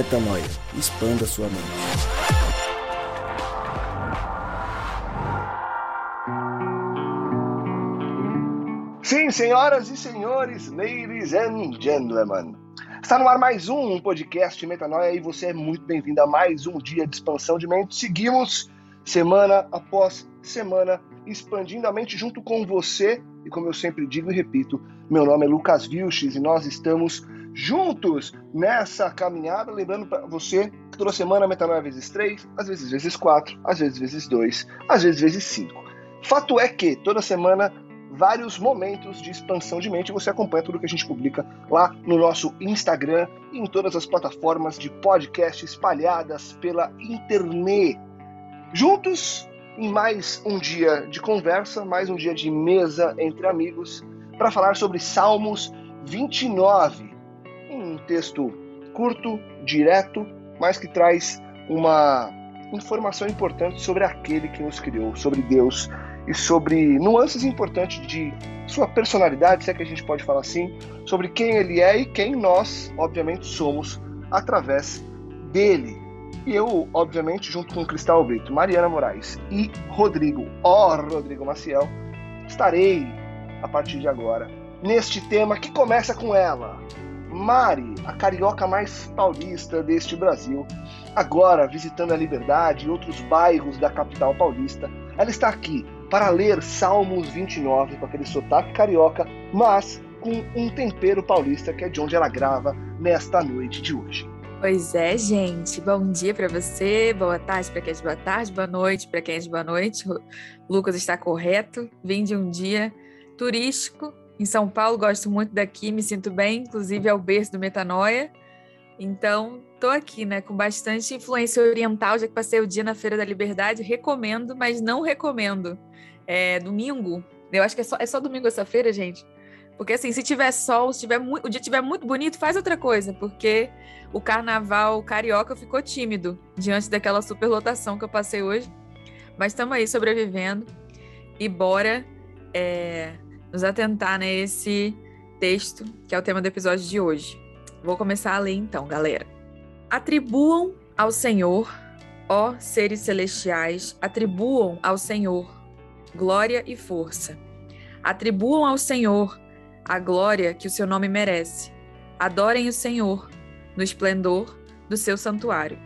[0.00, 0.42] Metanoia.
[0.78, 1.60] Expanda sua mente.
[9.02, 12.56] Sim, senhoras e senhores, ladies and gentlemen.
[13.02, 16.78] Está no ar mais um podcast Metanoia e você é muito bem-vindo a mais um
[16.78, 17.94] dia de expansão de mente.
[17.94, 18.70] Seguimos
[19.04, 23.22] semana após semana expandindo a mente junto com você.
[23.44, 27.22] E como eu sempre digo e repito, meu nome é Lucas Vilches e nós estamos
[27.60, 29.70] juntos nessa caminhada.
[29.70, 33.98] Lembrando para você que toda semana metanoia vezes 3, às vezes vezes 4, às vezes
[33.98, 35.84] vezes 2, às vezes vezes 5.
[36.22, 37.72] Fato é que toda semana
[38.12, 40.10] vários momentos de expansão de mente.
[40.10, 44.06] Você acompanha tudo que a gente publica lá no nosso Instagram e em todas as
[44.06, 48.00] plataformas de podcast espalhadas pela internet.
[48.72, 54.04] Juntos em mais um dia de conversa, mais um dia de mesa entre amigos,
[54.36, 55.72] para falar sobre Salmos
[56.04, 57.09] 29.
[58.10, 58.52] Texto
[58.92, 60.26] curto, direto,
[60.58, 62.28] mas que traz uma
[62.72, 65.88] informação importante sobre aquele que nos criou, sobre Deus
[66.26, 68.34] e sobre nuances importantes de
[68.66, 72.04] sua personalidade, se é que a gente pode falar assim, sobre quem ele é e
[72.04, 75.04] quem nós, obviamente, somos através
[75.52, 75.96] dele.
[76.44, 81.88] E eu, obviamente, junto com Cristal Brito, Mariana Moraes e Rodrigo, ó oh, Rodrigo Maciel,
[82.48, 83.06] estarei
[83.62, 84.50] a partir de agora
[84.82, 86.80] neste tema que começa com ela,
[87.30, 90.66] Mari, a carioca mais paulista deste Brasil,
[91.14, 94.90] agora visitando a Liberdade e outros bairros da capital paulista.
[95.16, 101.22] Ela está aqui para ler Salmos 29 com aquele sotaque carioca, mas com um tempero
[101.22, 104.28] paulista que é de onde ela grava nesta noite de hoje.
[104.60, 105.80] Pois é, gente.
[105.80, 109.22] Bom dia para você, boa tarde para quem é de boa tarde, boa noite para
[109.22, 110.06] quem é de boa noite.
[110.06, 110.20] O
[110.68, 111.88] Lucas está correto.
[112.04, 112.92] Vim de um dia
[113.38, 117.58] turístico em São Paulo, gosto muito daqui, me sinto bem, inclusive é o berço do
[117.58, 118.32] Metanoia.
[118.98, 123.18] Então, tô aqui, né, com bastante influência oriental, já que passei o dia na Feira
[123.18, 125.78] da Liberdade, recomendo, mas não recomendo.
[126.26, 127.22] É domingo,
[127.52, 129.26] eu acho que é só, é só domingo essa feira, gente.
[129.76, 133.12] Porque assim, se tiver sol, se tiver o dia estiver muito bonito, faz outra coisa,
[133.12, 133.68] porque
[134.10, 138.72] o carnaval carioca ficou tímido diante daquela superlotação que eu passei hoje.
[139.36, 140.64] Mas estamos aí sobrevivendo
[141.38, 142.06] e bora
[142.54, 143.14] é,
[143.52, 144.96] nos atentar nesse
[145.38, 147.38] texto que é o tema do episódio de hoje.
[147.82, 149.26] Vou começar a ler então, galera.
[149.88, 151.72] Atribuam ao Senhor,
[152.28, 155.60] ó seres celestiais, atribuam ao Senhor
[156.14, 157.38] glória e força.
[158.02, 159.38] Atribuam ao Senhor
[159.84, 161.72] a glória que o seu nome merece.
[162.18, 163.30] Adorem o Senhor
[163.76, 164.58] no esplendor
[164.88, 165.78] do seu santuário.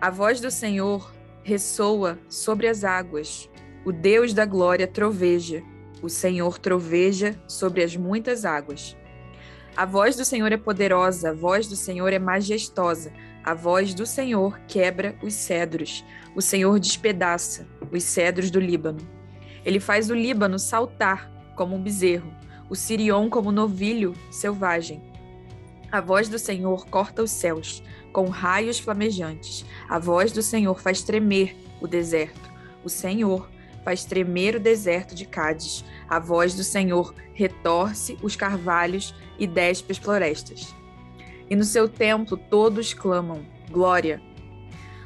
[0.00, 1.12] A voz do Senhor
[1.42, 3.48] ressoa sobre as águas.
[3.84, 5.62] O Deus da glória troveja.
[6.04, 8.94] O Senhor troveja sobre as muitas águas.
[9.74, 13.10] A voz do Senhor é poderosa, a voz do Senhor é majestosa.
[13.42, 16.04] A voz do Senhor quebra os cedros.
[16.36, 19.00] O Senhor despedaça os cedros do Líbano.
[19.64, 22.30] Ele faz o Líbano saltar como um bezerro
[22.68, 25.02] o Sirion como novilho selvagem.
[25.90, 27.82] A voz do Senhor corta os céus,
[28.12, 29.64] com raios flamejantes.
[29.88, 32.52] A voz do Senhor faz tremer o deserto.
[32.84, 33.48] O Senhor
[33.84, 35.84] faz tremer o deserto de Cádiz.
[36.08, 40.74] A voz do Senhor retorce os carvalhos e despe as florestas.
[41.48, 44.20] E no seu templo todos clamam: Glória!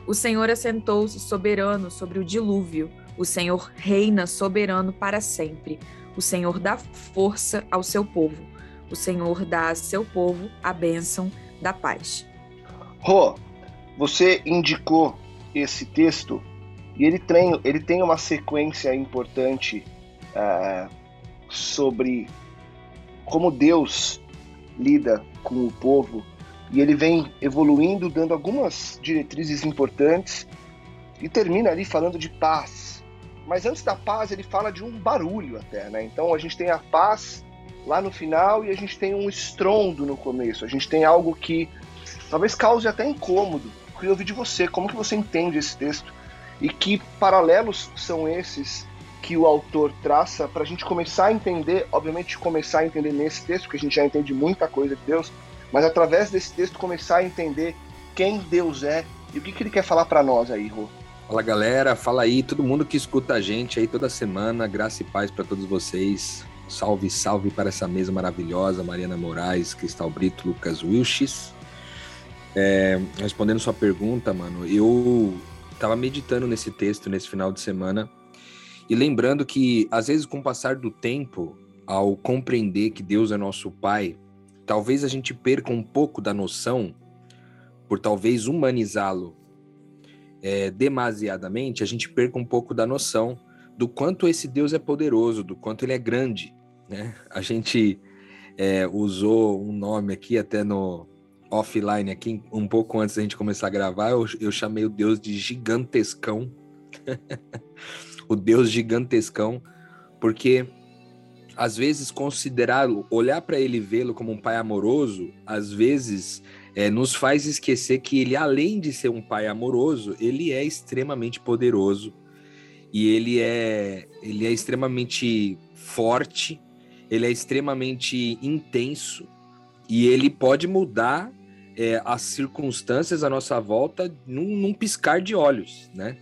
[0.07, 2.91] O Senhor assentou-se soberano sobre o dilúvio.
[3.19, 5.79] O Senhor reina soberano para sempre.
[6.17, 8.43] O Senhor dá força ao seu povo.
[8.91, 12.27] O Senhor dá a seu povo a bênção da paz.
[13.01, 13.35] Rô,
[13.99, 15.19] você indicou
[15.55, 16.43] esse texto
[16.99, 19.85] e ele tem, ele tem uma sequência importante
[20.35, 20.91] uh,
[21.49, 22.29] sobre
[23.25, 24.21] como Deus
[24.79, 26.25] lida com o povo
[26.71, 30.47] e ele vem evoluindo, dando algumas diretrizes importantes
[31.21, 32.89] e termina ali falando de paz
[33.49, 36.05] mas antes da paz, ele fala de um barulho até, né?
[36.05, 37.43] Então a gente tem a paz
[37.87, 40.67] lá no final e a gente tem um estrondo no começo.
[40.67, 41.67] A gente tem algo que
[42.29, 43.73] talvez cause até incômodo.
[43.89, 46.13] Eu queria ouvir de você, como que você entende esse texto
[46.61, 48.87] e que paralelos são esses
[49.23, 53.43] que o autor traça para a gente começar a entender, obviamente começar a entender nesse
[53.43, 55.31] texto, porque a gente já entende muita coisa de Deus,
[55.73, 57.77] mas através desse texto começar a entender
[58.15, 60.89] quem Deus é e o que, que ele quer falar para nós aí, Rô.
[61.27, 65.05] Fala galera, fala aí, todo mundo que escuta a gente aí toda semana, graça e
[65.05, 66.45] paz para todos vocês.
[66.69, 71.53] Salve, salve para essa mesa maravilhosa, Mariana Moraes, Cristal Brito, Lucas Wilches.
[72.57, 75.35] É, respondendo sua pergunta, mano, eu
[75.79, 78.11] tava meditando nesse texto nesse final de semana
[78.89, 83.37] e lembrando que, às vezes, com o passar do tempo, ao compreender que Deus é
[83.37, 84.17] nosso Pai,
[84.65, 86.95] talvez a gente perca um pouco da noção
[87.87, 89.37] por talvez humanizá-lo
[90.43, 93.39] é, demasiadamente, a gente perca um pouco da noção
[93.77, 96.55] do quanto esse Deus é poderoso, do quanto ele é grande.
[96.89, 97.15] Né?
[97.31, 98.01] A gente
[98.57, 101.07] é, usou um nome aqui até no
[101.51, 105.19] offline, aqui um pouco antes da gente começar a gravar, eu, eu chamei o Deus
[105.19, 106.51] de gigantescão.
[108.29, 109.63] o Deus gigantescão,
[110.21, 110.67] porque
[111.57, 116.43] às vezes considerá-lo, olhar para ele vê-lo como um pai amoroso, às vezes
[116.75, 121.41] é, nos faz esquecer que ele, além de ser um pai amoroso, ele é extremamente
[121.41, 122.15] poderoso
[122.93, 126.61] e ele é, ele é extremamente forte,
[127.11, 129.27] ele é extremamente intenso
[129.89, 131.33] e ele pode mudar
[131.79, 136.17] é, as circunstâncias à nossa volta num, num piscar de olhos, né?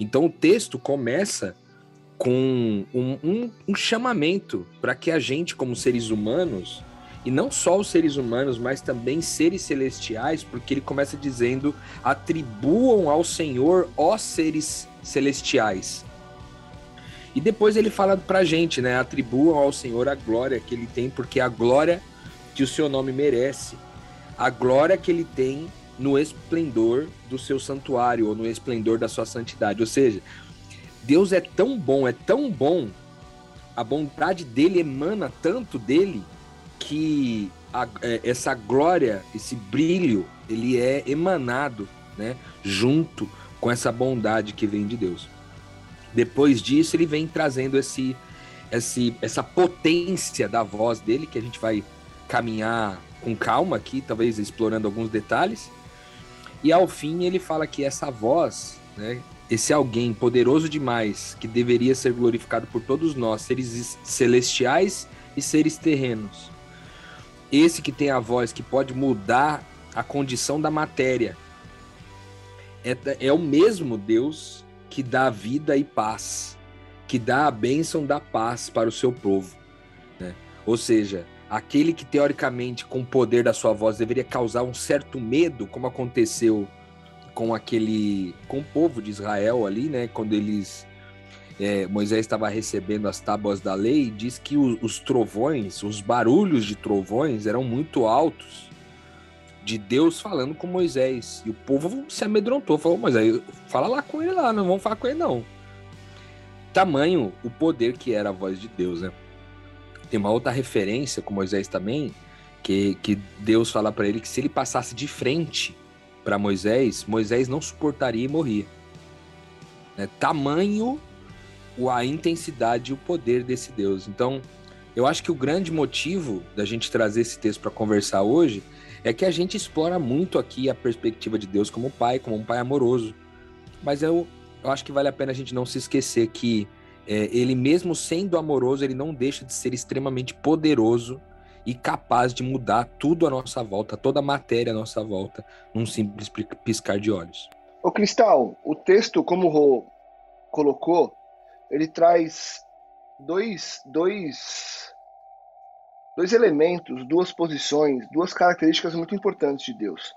[0.00, 1.54] Então o texto começa
[2.16, 6.82] com um, um, um chamamento para que a gente, como seres humanos,
[7.26, 13.10] e não só os seres humanos, mas também seres celestiais, porque ele começa dizendo: atribuam
[13.10, 16.06] ao Senhor, ó seres celestiais.
[17.34, 18.96] E depois ele fala pra gente, né?
[18.98, 22.00] Atribuam ao Senhor a glória que ele tem, porque a glória
[22.54, 23.76] que o seu nome merece,
[24.38, 25.68] a glória que ele tem
[25.98, 29.80] no esplendor do seu santuário, ou no esplendor da sua santidade.
[29.80, 30.20] Ou seja,
[31.02, 32.88] Deus é tão bom, é tão bom,
[33.74, 36.22] a bondade dele emana tanto dele
[36.78, 43.28] que a, é, essa glória, esse brilho, ele é emanado, né, junto
[43.60, 45.28] com essa bondade que vem de Deus.
[46.12, 48.16] Depois disso, ele vem trazendo esse,
[48.70, 51.84] esse, essa potência da voz dele, que a gente vai
[52.26, 55.70] caminhar com calma aqui, talvez explorando alguns detalhes.
[56.62, 59.20] E ao fim, ele fala que essa voz, né,
[59.50, 65.76] esse alguém poderoso demais, que deveria ser glorificado por todos nós, seres celestiais e seres
[65.76, 66.50] terrenos,
[67.52, 69.62] esse que tem a voz que pode mudar
[69.94, 71.36] a condição da matéria.
[72.84, 76.56] É, é o mesmo Deus que dá vida e paz,
[77.06, 79.56] que dá a bênção da paz para o seu povo.
[80.18, 80.34] Né?
[80.64, 85.20] Ou seja, aquele que teoricamente, com o poder da sua voz, deveria causar um certo
[85.20, 86.66] medo, como aconteceu
[87.34, 90.08] com aquele, com o povo de Israel ali, né?
[90.08, 90.86] Quando eles
[91.58, 96.64] é, Moisés estava recebendo as tábuas da lei, diz que os, os trovões, os barulhos
[96.64, 98.68] de trovões eram muito altos
[99.64, 101.42] de Deus falando com Moisés.
[101.44, 104.96] E o povo se amedrontou, falou: Moisés, fala lá com ele lá, não vamos falar
[104.96, 105.44] com ele não.
[106.72, 109.10] Tamanho o poder que era a voz de Deus, né?
[110.10, 112.14] Tem uma outra referência com Moisés também,
[112.62, 115.76] que, que Deus fala para ele que se ele passasse de frente
[116.24, 118.66] para Moisés, Moisés não suportaria e morria.
[119.96, 120.08] Né?
[120.18, 121.00] Tamanho
[121.90, 124.08] a intensidade e o poder desse Deus.
[124.08, 124.40] Então,
[124.94, 128.62] eu acho que o grande motivo da gente trazer esse texto para conversar hoje
[129.04, 132.44] é que a gente explora muito aqui a perspectiva de Deus como pai, como um
[132.44, 133.14] pai amoroso.
[133.82, 134.26] Mas eu,
[134.64, 136.66] eu acho que vale a pena a gente não se esquecer que
[137.06, 141.20] é, ele, mesmo sendo amoroso, ele não deixa de ser extremamente poderoso
[141.64, 145.44] e capaz de mudar tudo à nossa volta, toda a matéria à nossa volta,
[145.74, 146.30] num simples
[146.64, 147.50] piscar de olhos.
[147.82, 149.86] O Cristal, o texto, como o Rô
[150.50, 151.12] colocou,
[151.70, 152.60] ele traz
[153.20, 154.92] dois, dois,
[156.16, 160.14] dois elementos, duas posições, duas características muito importantes de Deus.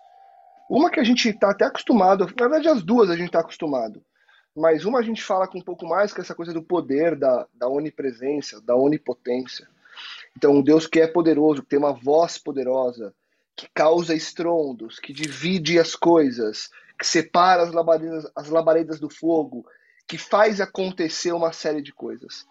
[0.70, 4.04] Uma que a gente está até acostumado, na verdade as duas a gente está acostumado,
[4.56, 7.48] mas uma a gente fala com um pouco mais que essa coisa do poder, da,
[7.53, 9.68] da onipresença, da onipotência.
[10.36, 13.13] Então, um Deus que é poderoso, que tem uma voz poderosa,
[13.56, 19.65] que causa estrondos, que divide as coisas, que separa as labaredas, as labaredas do fogo,
[20.08, 22.46] que faz acontecer uma série de coisas.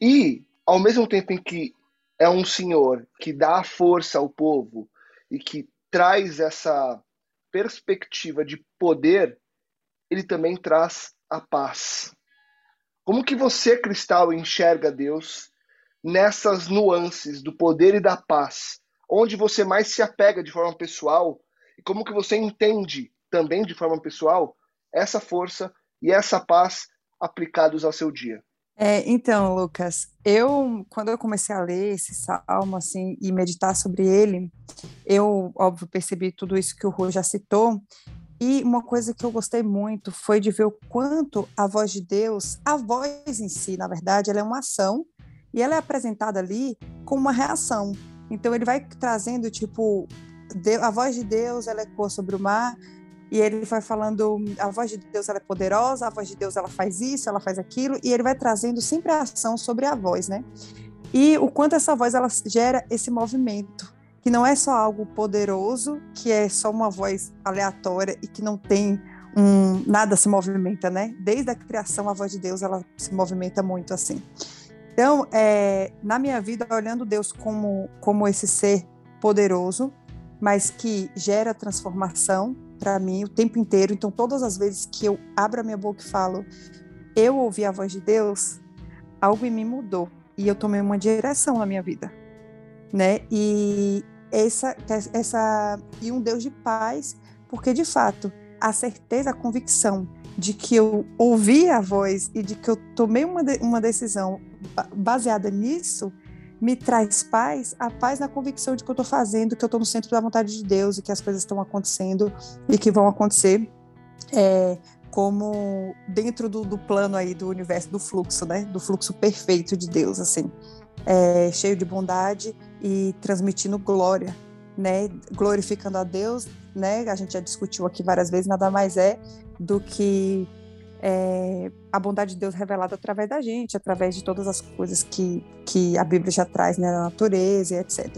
[0.00, 1.74] E, ao mesmo tempo em que
[2.18, 4.88] é um senhor que dá força ao povo
[5.30, 7.02] e que traz essa
[7.50, 9.38] perspectiva de poder,
[10.10, 12.14] ele também traz a paz.
[13.04, 15.50] Como que você, Cristal, enxerga Deus
[16.04, 18.80] nessas nuances do poder e da paz?
[19.10, 21.40] Onde você mais se apega de forma pessoal
[21.78, 24.54] e como que você entende também de forma pessoal
[24.94, 25.72] essa força
[26.02, 26.86] e essa paz
[27.18, 28.42] aplicados ao seu dia.
[28.76, 34.06] É, então, Lucas, eu quando eu comecei a ler esse salmo assim e meditar sobre
[34.06, 34.50] ele,
[35.06, 37.80] eu óbvio percebi tudo isso que o Rô já citou.
[38.44, 42.00] E uma coisa que eu gostei muito foi de ver o quanto a voz de
[42.00, 45.06] Deus, a voz em si, na verdade, ela é uma ação
[45.54, 47.92] e ela é apresentada ali com uma reação.
[48.28, 50.08] Então ele vai trazendo tipo
[50.80, 52.76] a voz de Deus, ela ecoa sobre o mar,
[53.30, 56.56] e ele vai falando, a voz de Deus ela é poderosa, a voz de Deus
[56.56, 59.94] ela faz isso, ela faz aquilo, e ele vai trazendo sempre a ação sobre a
[59.94, 60.44] voz, né?
[61.14, 63.94] E o quanto essa voz ela gera esse movimento.
[64.22, 68.56] Que não é só algo poderoso, que é só uma voz aleatória e que não
[68.56, 69.00] tem
[69.36, 71.14] um, nada se movimenta, né?
[71.18, 74.22] Desde a criação, a voz de Deus ela se movimenta muito assim.
[74.92, 78.86] Então, é, na minha vida, olhando Deus como, como esse ser
[79.20, 79.92] poderoso,
[80.40, 83.92] mas que gera transformação para mim o tempo inteiro.
[83.92, 86.44] Então, todas as vezes que eu abro a minha boca e falo,
[87.16, 88.60] eu ouvi a voz de Deus,
[89.20, 92.12] algo em mim mudou e eu tomei uma direção na minha vida,
[92.92, 93.20] né?
[93.30, 94.76] E essa,
[95.12, 97.16] essa e um Deus de paz,
[97.48, 100.08] porque de fato a certeza, a convicção
[100.38, 104.40] de que eu ouvi a voz e de que eu tomei uma, uma decisão
[104.94, 106.12] baseada nisso,
[106.60, 109.80] me traz paz, a paz na convicção de que eu estou fazendo, que eu estou
[109.80, 112.32] no centro da vontade de Deus e que as coisas estão acontecendo
[112.68, 113.68] e que vão acontecer
[114.32, 114.78] é,
[115.10, 118.64] como dentro do, do, plano aí do universo do fluxo, né?
[118.64, 120.50] Do fluxo perfeito de Deus, assim,
[121.04, 124.34] é, cheio de bondade e transmitindo glória,
[124.76, 125.08] né?
[125.34, 127.08] Glorificando a Deus, né?
[127.08, 129.18] A gente já discutiu aqui várias vezes, nada mais é
[129.58, 130.48] do que
[131.00, 135.44] é, a bondade de Deus revelada através da gente, através de todas as coisas que,
[135.64, 136.90] que a Bíblia já traz, né?
[136.90, 138.16] Na natureza e etc.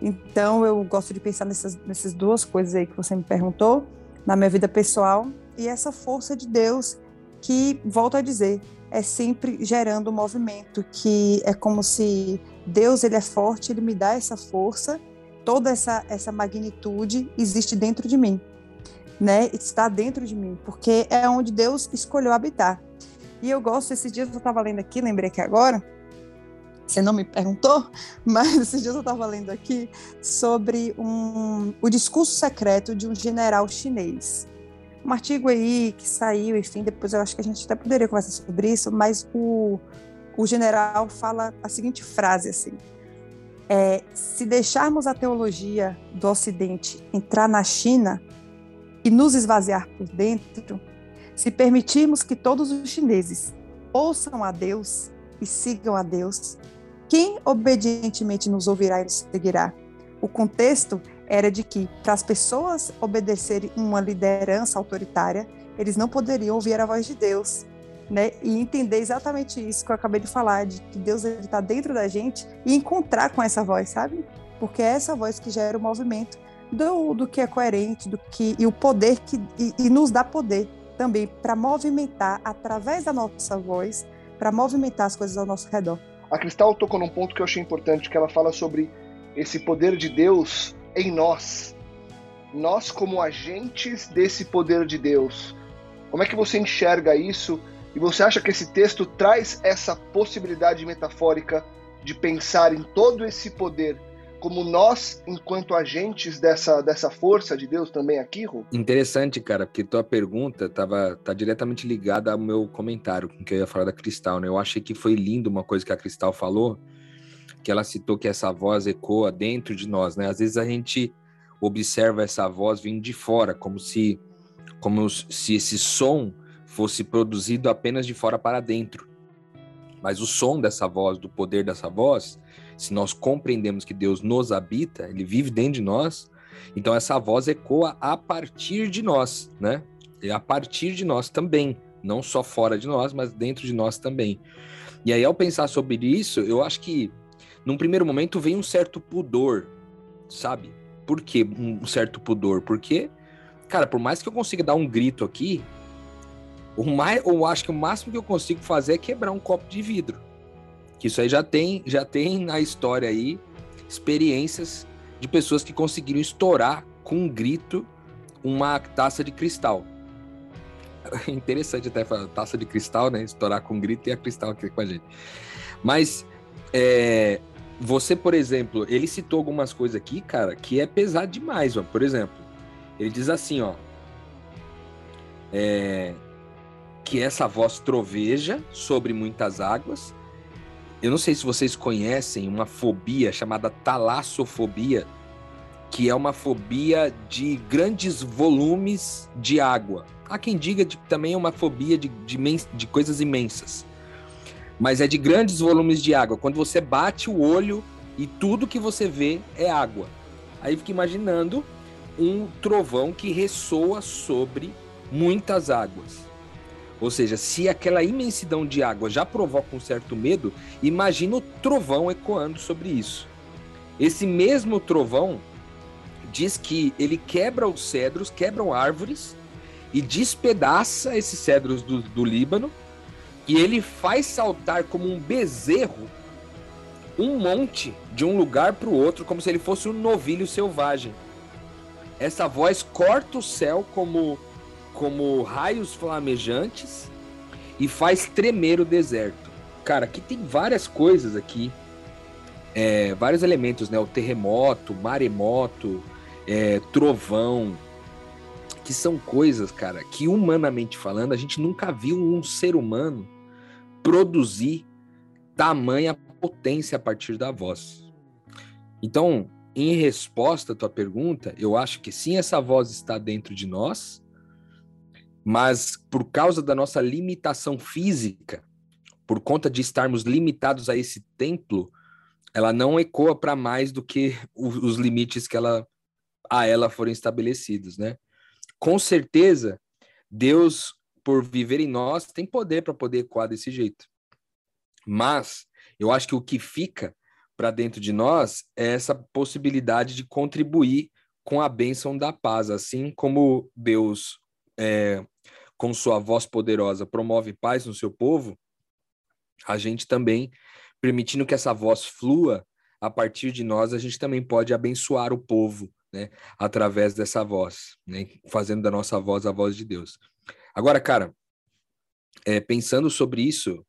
[0.00, 3.84] Então, eu gosto de pensar nessas, nessas duas coisas aí que você me perguntou,
[4.24, 5.26] na minha vida pessoal
[5.56, 6.96] e essa força de Deus
[7.40, 13.20] que, volto a dizer, é sempre gerando movimento, que é como se Deus ele é
[13.20, 15.00] forte, ele me dá essa força,
[15.44, 18.40] toda essa, essa magnitude existe dentro de mim,
[19.20, 19.50] né?
[19.52, 22.82] Está dentro de mim, porque é onde Deus escolheu habitar.
[23.40, 25.82] E eu gosto, esses dias eu estava lendo aqui, lembrei que agora,
[26.86, 27.86] você não me perguntou,
[28.24, 29.90] mas esses dias eu estava lendo aqui
[30.22, 34.46] sobre um, o discurso secreto de um general chinês
[35.08, 38.30] um artigo aí que saiu, enfim, depois eu acho que a gente até poderia conversar
[38.30, 39.78] sobre isso, mas o,
[40.38, 42.72] o general fala a seguinte frase assim:
[43.68, 48.22] é, se deixarmos a teologia do Ocidente entrar na China
[49.04, 50.80] e nos esvaziar por dentro,
[51.34, 53.52] se permitirmos que todos os chineses
[53.92, 56.56] ouçam a Deus e sigam a Deus,
[57.08, 59.72] quem obedientemente nos ouvirá e nos seguirá?
[60.20, 66.54] O contexto era de que, para as pessoas obedecerem uma liderança autoritária, eles não poderiam
[66.54, 67.66] ouvir a voz de Deus,
[68.10, 68.32] né?
[68.42, 72.08] E entender exatamente isso que eu acabei de falar, de que Deus está dentro da
[72.08, 74.24] gente e encontrar com essa voz, sabe?
[74.58, 76.38] Porque é essa voz que gera o movimento
[76.72, 80.24] do, do que é coerente, do que e o poder que e, e nos dá
[80.24, 84.06] poder também para movimentar através da nossa voz,
[84.38, 85.98] para movimentar as coisas ao nosso redor.
[86.30, 88.90] A Cristal tocou num ponto que eu achei importante, que ela fala sobre
[89.34, 91.74] esse poder de Deus em nós.
[92.52, 95.54] Nós, como agentes desse poder de Deus.
[96.10, 97.60] Como é que você enxerga isso?
[97.98, 101.64] E você acha que esse texto traz essa possibilidade metafórica
[102.04, 104.00] de pensar em todo esse poder
[104.38, 108.64] como nós, enquanto agentes dessa, dessa força de Deus também aqui, Ru?
[108.72, 113.58] Interessante, cara, porque tua pergunta tava, tá diretamente ligada ao meu comentário com que eu
[113.58, 114.46] ia falar da Cristal, né?
[114.46, 116.78] Eu achei que foi lindo uma coisa que a Cristal falou,
[117.64, 120.28] que ela citou que essa voz ecoa dentro de nós, né?
[120.28, 121.12] Às vezes a gente
[121.60, 124.20] observa essa voz vindo de fora, como se
[124.78, 126.32] como se esse som
[126.78, 129.08] fosse produzido apenas de fora para dentro.
[130.00, 132.38] Mas o som dessa voz, do poder dessa voz,
[132.76, 136.30] se nós compreendemos que Deus nos habita, ele vive dentro de nós,
[136.76, 139.82] então essa voz ecoa a partir de nós, né?
[140.22, 143.98] E a partir de nós também, não só fora de nós, mas dentro de nós
[143.98, 144.40] também.
[145.04, 147.10] E aí ao pensar sobre isso, eu acho que
[147.66, 149.66] num primeiro momento vem um certo pudor,
[150.28, 150.72] sabe?
[151.04, 152.62] Por que um certo pudor?
[152.62, 153.10] Porque,
[153.66, 155.60] cara, por mais que eu consiga dar um grito aqui,
[156.78, 159.68] o mais, eu acho que o máximo que eu consigo fazer é quebrar um copo
[159.68, 160.16] de vidro.
[161.00, 163.36] Que isso aí já tem, já tem na história aí
[163.88, 164.86] experiências
[165.18, 167.84] de pessoas que conseguiram estourar com um grito
[168.44, 169.84] uma taça de cristal.
[171.26, 173.24] Interessante até falar taça de cristal, né?
[173.24, 175.02] Estourar com um grito e a cristal aqui com a gente.
[175.82, 176.24] Mas
[176.72, 177.40] é,
[177.80, 181.82] você, por exemplo, ele citou algumas coisas aqui, cara, que é pesado demais, ó.
[181.82, 182.36] Por exemplo,
[183.00, 183.74] ele diz assim, ó.
[185.52, 186.14] É,
[187.08, 190.14] que essa voz troveja sobre muitas águas.
[191.02, 195.06] Eu não sei se vocês conhecem uma fobia chamada talassofobia,
[195.90, 200.04] que é uma fobia de grandes volumes de água.
[200.28, 202.38] Há quem diga que também é uma fobia de, de,
[202.74, 203.86] de coisas imensas
[204.78, 206.36] mas é de grandes volumes de água.
[206.36, 207.82] Quando você bate o olho
[208.16, 210.06] e tudo que você vê é água.
[210.62, 211.64] Aí fica imaginando
[212.18, 214.72] um trovão que ressoa sobre
[215.10, 216.27] muitas águas.
[217.00, 220.52] Ou seja, se aquela imensidão de água já provoca um certo medo,
[220.82, 223.26] imagina o trovão ecoando sobre isso.
[224.00, 225.40] Esse mesmo trovão
[226.32, 229.36] diz que ele quebra os cedros, quebram árvores
[229.92, 232.70] e despedaça esses cedros do, do Líbano
[233.46, 236.08] e ele faz saltar como um bezerro
[237.18, 241.12] um monte de um lugar para o outro, como se ele fosse um novilho selvagem.
[242.20, 244.38] Essa voz corta o céu como,
[244.98, 247.08] como raios flamejantes
[247.78, 249.48] e faz tremer o deserto.
[249.84, 251.70] Cara, aqui tem várias coisas aqui,
[252.74, 253.98] é, vários elementos, né?
[253.98, 256.02] O terremoto, maremoto,
[256.48, 257.76] é, trovão,
[258.84, 263.26] que são coisas, cara, que humanamente falando, a gente nunca viu um ser humano
[264.02, 264.84] produzir
[265.54, 268.04] tamanha potência a partir da voz.
[269.00, 273.66] Então, em resposta à tua pergunta, eu acho que sim, essa voz está dentro de
[273.66, 274.20] nós,
[275.48, 278.62] mas por causa da nossa limitação física,
[279.26, 281.90] por conta de estarmos limitados a esse templo,
[282.52, 285.88] ela não ecoa para mais do que os limites que ela
[286.50, 288.18] a ela foram estabelecidos, né?
[288.78, 289.80] Com certeza,
[290.30, 290.92] Deus,
[291.24, 294.04] por viver em nós, tem poder para poder ecoar desse jeito.
[295.06, 295.64] Mas
[295.98, 297.16] eu acho que o que fica
[297.56, 301.10] para dentro de nós é essa possibilidade de contribuir
[301.42, 304.38] com a bênção da paz, assim como Deus,
[304.78, 305.24] é,
[305.76, 308.58] com sua voz poderosa, promove paz no seu povo,
[309.66, 310.50] a gente também,
[311.00, 312.66] permitindo que essa voz flua
[313.00, 317.96] a partir de nós, a gente também pode abençoar o povo, né, através dessa voz,
[318.06, 320.18] né, fazendo da nossa voz a voz de Deus.
[320.74, 321.34] Agora, cara,
[322.46, 323.84] é, pensando sobre isso,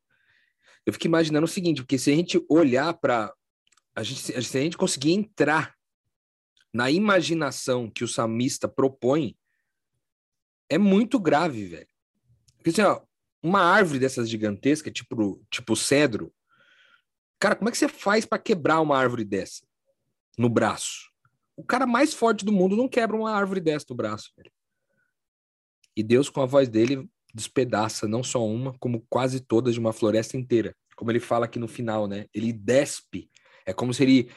[0.84, 3.32] eu fico imaginando o seguinte, porque se a gente olhar para
[3.94, 5.74] a gente, se a gente conseguir entrar
[6.72, 9.36] na imaginação que o samista propõe,
[10.70, 11.88] é muito grave, velho.
[12.56, 13.02] Porque assim, ó,
[13.42, 16.32] uma árvore dessas gigantescas, tipo, tipo cedro,
[17.38, 19.66] cara, como é que você faz para quebrar uma árvore dessa
[20.38, 21.10] no braço?
[21.56, 24.50] O cara mais forte do mundo não quebra uma árvore dessa no braço, velho.
[25.96, 29.92] E Deus, com a voz dele, despedaça não só uma, como quase todas de uma
[29.92, 30.74] floresta inteira.
[30.96, 32.26] Como ele fala aqui no final, né?
[32.32, 33.30] Ele despe.
[33.66, 34.30] É como se ele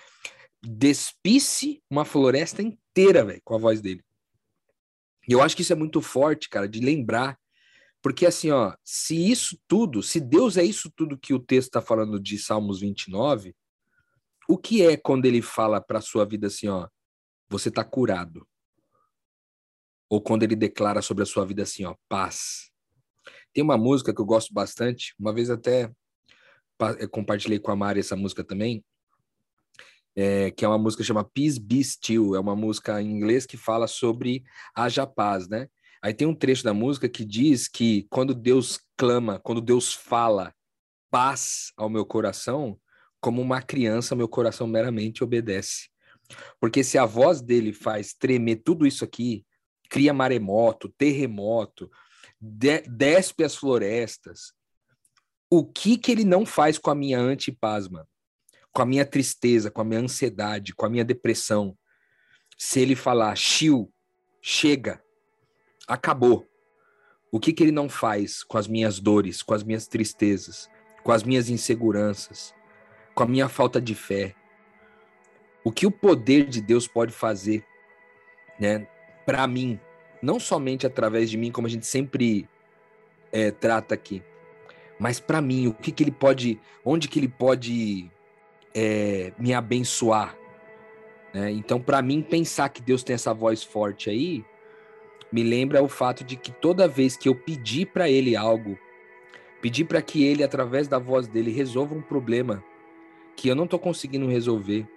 [0.61, 4.03] despisse uma floresta inteira, velho, com a voz dele.
[5.27, 7.37] E eu acho que isso é muito forte, cara, de lembrar.
[8.01, 11.81] Porque assim, ó, se isso tudo, se Deus é isso tudo que o texto está
[11.81, 13.55] falando de Salmos 29,
[14.47, 16.87] o que é quando ele fala para sua vida assim, ó,
[17.49, 18.45] você está curado?
[20.09, 22.69] Ou quando ele declara sobre a sua vida assim, ó, paz.
[23.53, 25.89] Tem uma música que eu gosto bastante, uma vez até
[27.11, 28.83] compartilhei com a Mari essa música também,
[30.15, 33.57] é, que é uma música chama Peace Be Still, é uma música em inglês que
[33.57, 34.43] fala sobre
[34.75, 35.67] haja paz, né?
[36.01, 40.53] Aí tem um trecho da música que diz que quando Deus clama, quando Deus fala
[41.09, 42.77] paz ao meu coração,
[43.21, 45.87] como uma criança, meu coração meramente obedece.
[46.59, 49.45] Porque se a voz dele faz tremer tudo isso aqui,
[49.89, 51.89] cria maremoto, terremoto,
[52.39, 54.53] de, despe as florestas.
[55.49, 58.07] O que que ele não faz com a minha antipaz, mano?
[58.73, 61.77] Com a minha tristeza, com a minha ansiedade, com a minha depressão?
[62.57, 63.93] Se ele falar, chiu,
[64.41, 65.01] chega,
[65.87, 66.47] acabou.
[67.31, 70.69] O que que ele não faz com as minhas dores, com as minhas tristezas,
[71.03, 72.53] com as minhas inseguranças,
[73.15, 74.35] com a minha falta de fé?
[75.63, 77.65] O que o poder de Deus pode fazer,
[78.59, 78.87] né,
[79.25, 79.79] para mim,
[80.21, 82.47] não somente através de mim, como a gente sempre
[83.31, 84.23] é, trata aqui,
[84.99, 88.11] mas para mim, o que, que ele pode, onde que ele pode
[88.73, 90.37] é, me abençoar.
[91.33, 91.51] Né?
[91.51, 94.45] Então, para mim, pensar que Deus tem essa voz forte aí,
[95.31, 98.77] me lembra o fato de que toda vez que eu pedir para ele algo,
[99.61, 102.63] pedir para que ele, através da voz dele, resolva um problema
[103.35, 104.87] que eu não estou conseguindo resolver,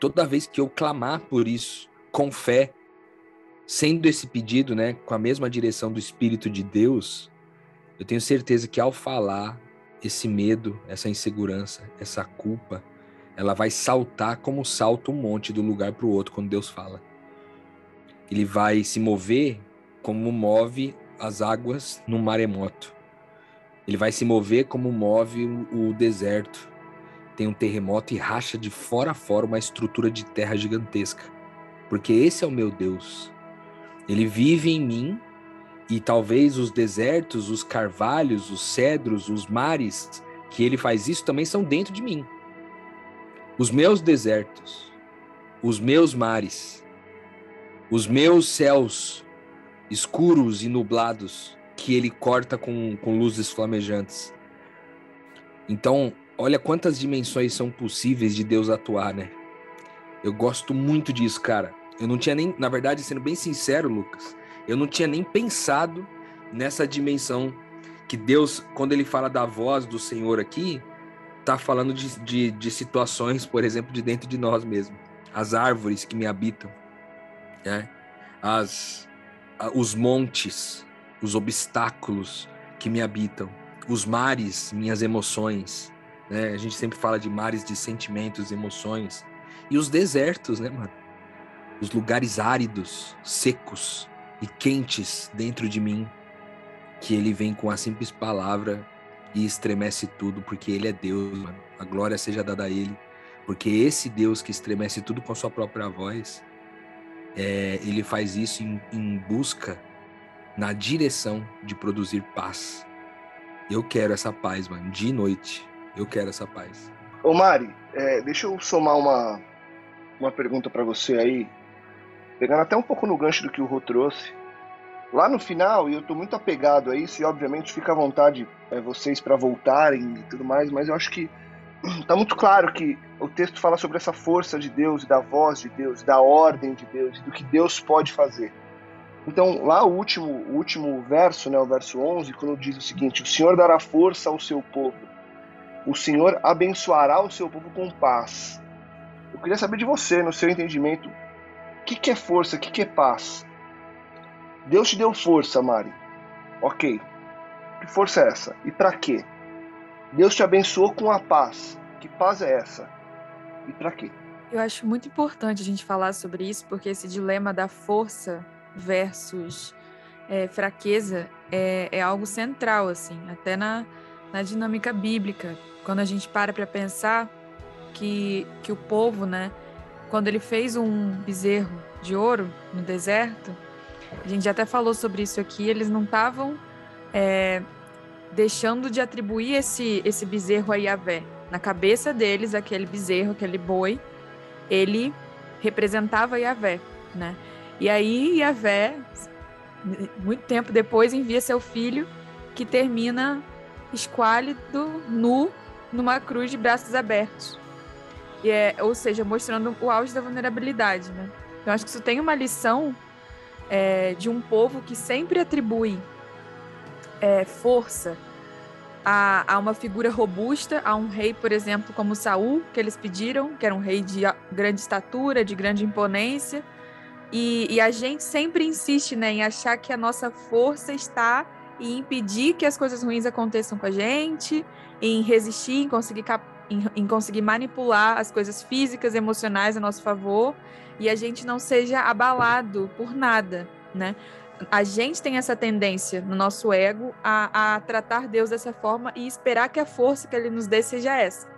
[0.00, 2.72] toda vez que eu clamar por isso, com fé,
[3.66, 7.30] sendo esse pedido, né, com a mesma direção do Espírito de Deus,
[7.98, 9.60] eu tenho certeza que ao falar,
[10.02, 12.82] esse medo, essa insegurança, essa culpa,
[13.36, 17.00] ela vai saltar como salta um monte do lugar para o outro quando Deus fala.
[18.30, 19.60] Ele vai se mover
[20.02, 22.94] como move as águas no maremoto.
[23.86, 26.68] Ele vai se mover como move o deserto.
[27.36, 31.24] Tem um terremoto e racha de fora a fora uma estrutura de terra gigantesca.
[31.88, 33.30] Porque esse é o meu Deus.
[34.08, 35.20] Ele vive em mim
[35.88, 41.44] e talvez os desertos, os carvalhos, os cedros, os mares, que ele faz isso também
[41.44, 42.24] são dentro de mim.
[43.58, 44.92] Os meus desertos,
[45.62, 46.84] os meus mares,
[47.90, 49.24] os meus céus
[49.90, 54.32] escuros e nublados que ele corta com, com luzes flamejantes.
[55.68, 59.30] Então, olha quantas dimensões são possíveis de Deus atuar, né?
[60.24, 61.74] Eu gosto muito disso, cara.
[62.00, 64.36] Eu não tinha nem, na verdade, sendo bem sincero, Lucas,
[64.66, 66.06] eu não tinha nem pensado
[66.52, 67.54] nessa dimensão
[68.06, 70.82] que Deus, quando ele fala da voz do Senhor aqui,
[71.44, 74.98] tá falando de, de, de situações, por exemplo, de dentro de nós mesmos.
[75.34, 76.70] As árvores que me habitam,
[77.64, 77.88] né?
[78.42, 79.08] As,
[79.74, 80.84] os montes,
[81.22, 82.48] os obstáculos
[82.78, 83.48] que me habitam,
[83.88, 85.92] os mares, minhas emoções,
[86.28, 86.50] né?
[86.50, 89.24] A gente sempre fala de mares de sentimentos, emoções,
[89.70, 90.90] e os desertos, né, mano?
[91.80, 94.08] Os lugares áridos, secos
[94.42, 96.08] e quentes dentro de mim,
[97.00, 98.84] que ele vem com a simples palavra
[99.34, 101.56] e estremece tudo, porque ele é Deus, mano.
[101.78, 102.96] A glória seja dada a ele,
[103.46, 106.42] porque esse Deus que estremece tudo com a sua própria voz,
[107.36, 109.80] é, ele faz isso em, em busca,
[110.56, 112.84] na direção de produzir paz.
[113.70, 115.66] Eu quero essa paz, mano, dia e noite.
[115.96, 116.92] Eu quero essa paz.
[117.22, 119.40] Ô Mari, é, deixa eu somar uma,
[120.20, 121.48] uma pergunta para você aí,
[122.42, 124.34] pegando até um pouco no gancho do que o Rô trouxe.
[125.12, 128.48] Lá no final, e eu estou muito apegado a isso, e obviamente fica à vontade
[128.68, 131.30] é, vocês para voltarem e tudo mais, mas eu acho que
[132.00, 135.68] está muito claro que o texto fala sobre essa força de Deus, da voz de
[135.68, 138.52] Deus, da ordem de Deus, do que Deus pode fazer.
[139.24, 143.22] Então, lá o último, o último verso, né, o verso 11, quando diz o seguinte:
[143.22, 144.98] O Senhor dará força ao seu povo,
[145.86, 148.60] o Senhor abençoará o seu povo com paz.
[149.32, 151.08] Eu queria saber de você, no seu entendimento,
[151.82, 153.44] o que, que é força, o que, que é paz?
[154.66, 155.92] Deus te deu força, Mari.
[156.62, 157.00] Ok.
[157.80, 158.56] Que força é essa?
[158.64, 159.24] E para quê?
[160.12, 161.76] Deus te abençoou com a paz.
[162.00, 162.88] Que paz é essa?
[163.66, 164.12] E para quê?
[164.52, 169.74] Eu acho muito importante a gente falar sobre isso, porque esse dilema da força versus
[170.28, 173.84] é, fraqueza é, é, algo central, assim, até na,
[174.32, 175.58] na dinâmica bíblica.
[175.84, 177.28] Quando a gente para para pensar
[177.92, 179.50] que, que o povo, né,
[180.12, 181.72] quando ele fez um bezerro
[182.02, 183.50] de ouro no deserto,
[184.22, 186.58] a gente até falou sobre isso aqui, eles não estavam
[187.14, 187.62] é,
[188.30, 191.22] deixando de atribuir esse, esse bezerro a Yahvé.
[191.50, 193.98] Na cabeça deles, aquele bezerro, aquele boi,
[194.68, 195.14] ele
[195.62, 196.78] representava Yahvé,
[197.14, 197.34] né?
[197.80, 198.94] E aí Yahvé,
[200.18, 202.06] muito tempo depois, envia seu filho,
[202.54, 203.42] que termina
[203.94, 205.50] esquálido, nu,
[205.90, 207.58] numa cruz de braços abertos.
[208.42, 211.30] E é, ou seja, mostrando o auge da vulnerabilidade, né?
[211.60, 212.94] Então acho que isso tem uma lição
[213.70, 215.98] é, de um povo que sempre atribui
[217.20, 218.16] é, força
[219.04, 223.54] a, a, uma figura robusta, a um rei, por exemplo, como Saul, que eles pediram,
[223.56, 226.62] que era um rei de grande estatura, de grande imponência.
[227.32, 231.46] E, e a gente sempre insiste né, em achar que a nossa força está
[231.80, 234.64] em impedir que as coisas ruins aconteçam com a gente,
[235.00, 236.24] em resistir, em conseguir,
[236.70, 240.54] em, em conseguir manipular as coisas físicas, emocionais a nosso favor
[240.98, 244.14] e a gente não seja abalado por nada, né?
[244.70, 249.26] A gente tem essa tendência no nosso ego a, a tratar Deus dessa forma e
[249.26, 251.48] esperar que a força que Ele nos dê seja essa,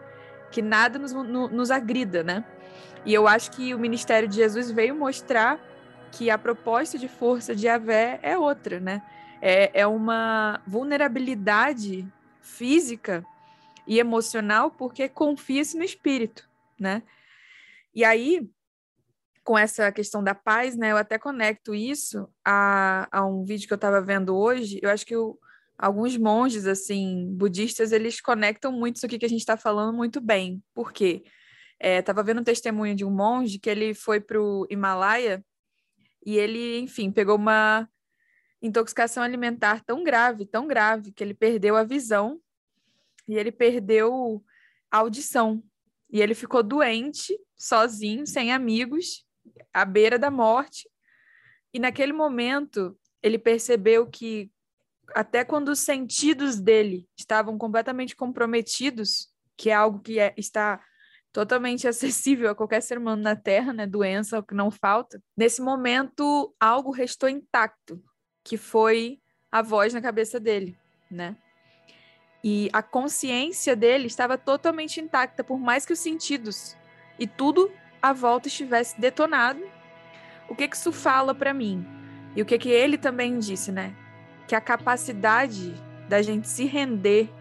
[0.51, 2.45] que nada nos, no, nos agrida, né?
[3.05, 5.61] E eu acho que o ministério de Jesus veio mostrar
[6.11, 9.03] que a proposta de força de Avé é outra, né?
[9.43, 12.07] É, é uma vulnerabilidade
[12.41, 13.25] física
[13.87, 17.03] e emocional porque confia-se no espírito, né?
[17.95, 18.49] E aí,
[19.45, 20.93] com essa questão da paz, né?
[20.93, 24.81] Eu até conecto isso a, a um vídeo que eu estava vendo hoje.
[24.83, 25.39] Eu acho que o,
[25.79, 30.21] alguns monges, assim, budistas, eles conectam muito isso aqui que a gente está falando muito
[30.21, 30.63] bem.
[30.75, 31.25] Por quê?
[31.79, 35.45] Estava é, vendo um testemunho de um monge que ele foi para o Himalaia
[36.25, 37.87] e ele, enfim, pegou uma
[38.63, 42.41] intoxicação alimentar tão grave, tão grave, que ele perdeu a visão
[43.27, 44.45] e ele perdeu
[44.91, 45.63] a audição.
[46.11, 49.27] E ele ficou doente, sozinho, sem amigos,
[49.73, 50.89] à beira da morte.
[51.73, 54.51] E naquele momento, ele percebeu que
[55.15, 60.83] até quando os sentidos dele estavam completamente comprometidos, que é algo que é, está
[61.33, 63.87] totalmente acessível a qualquer ser humano na Terra, né?
[63.87, 65.21] Doença, o que não falta.
[65.37, 68.03] Nesse momento, algo restou intacto,
[68.45, 70.79] que foi a voz na cabeça dele,
[71.11, 71.37] né?
[72.47, 76.77] E a consciência dele estava totalmente intacta, por mais que os sentidos
[77.19, 79.63] e tudo à volta estivesse detonado.
[80.47, 81.87] O que que isso fala para mim?
[82.37, 83.95] E o que que ele também disse, né?
[84.47, 85.73] Que a capacidade
[86.07, 87.33] da gente se render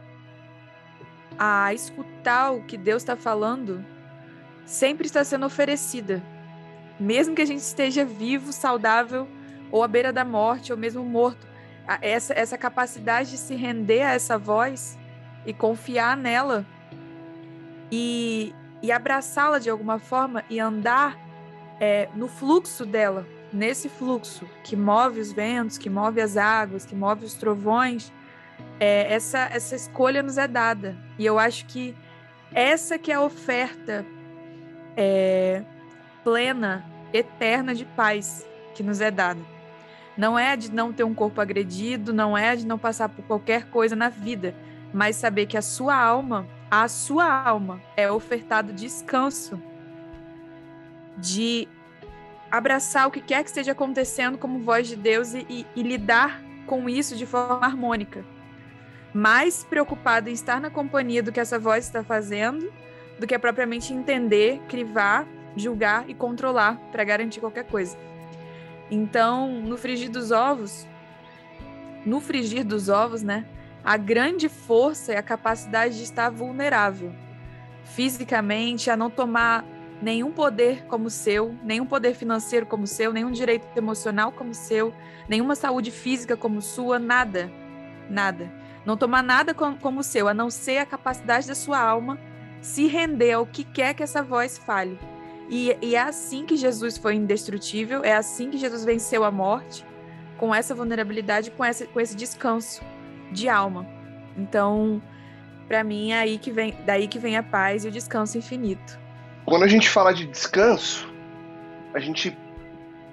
[1.37, 3.85] a escutar o que Deus está falando
[4.65, 6.23] sempre está sendo oferecida.
[6.97, 9.27] Mesmo que a gente esteja vivo, saudável,
[9.69, 11.45] ou à beira da morte, ou mesmo morto,
[12.01, 14.97] essa, essa capacidade de se render a essa voz
[15.45, 16.65] e confiar nela
[17.91, 21.17] e, e abraçá-la de alguma forma e andar
[21.79, 26.95] é, no fluxo dela, nesse fluxo que move os ventos, que move as águas, que
[26.95, 28.11] move os trovões,
[28.79, 30.95] é, essa, essa escolha nos é dada.
[31.19, 31.95] E eu acho que
[32.53, 34.05] essa que é a oferta
[34.95, 35.63] é,
[36.23, 39.52] plena, eterna de paz que nos é dada.
[40.17, 43.65] Não é de não ter um corpo agredido, não é de não passar por qualquer
[43.69, 44.55] coisa na vida,
[44.93, 49.59] mas saber que a sua alma, a sua alma é ofertado descanso
[51.17, 51.67] de
[52.51, 56.39] abraçar o que quer que esteja acontecendo como voz de Deus e, e, e lidar
[56.67, 58.23] com isso de forma harmônica.
[59.13, 62.71] Mais preocupado em estar na companhia do que essa voz está fazendo,
[63.19, 67.97] do que propriamente entender, crivar, julgar e controlar para garantir qualquer coisa.
[68.89, 70.87] Então, no frigir dos ovos,
[72.05, 73.45] no frigir dos ovos, né?
[73.83, 77.13] A grande força é a capacidade de estar vulnerável
[77.83, 79.65] fisicamente, a não tomar
[80.01, 84.93] nenhum poder como seu, nenhum poder financeiro como seu, nenhum direito emocional como seu,
[85.27, 87.51] nenhuma saúde física como sua, nada.
[88.09, 88.51] Nada.
[88.85, 92.19] Não tomar nada como seu, a não ser a capacidade da sua alma
[92.61, 94.97] se render ao que quer que essa voz fale.
[95.49, 99.85] E, e, é assim que Jesus foi indestrutível, é assim que Jesus venceu a morte,
[100.37, 102.81] com essa vulnerabilidade, com, essa, com esse descanso
[103.31, 103.85] de alma.
[104.37, 105.01] Então,
[105.67, 108.99] para mim, é aí que vem, daí que vem a paz e o descanso infinito.
[109.45, 111.11] Quando a gente fala de descanso,
[111.93, 112.35] a gente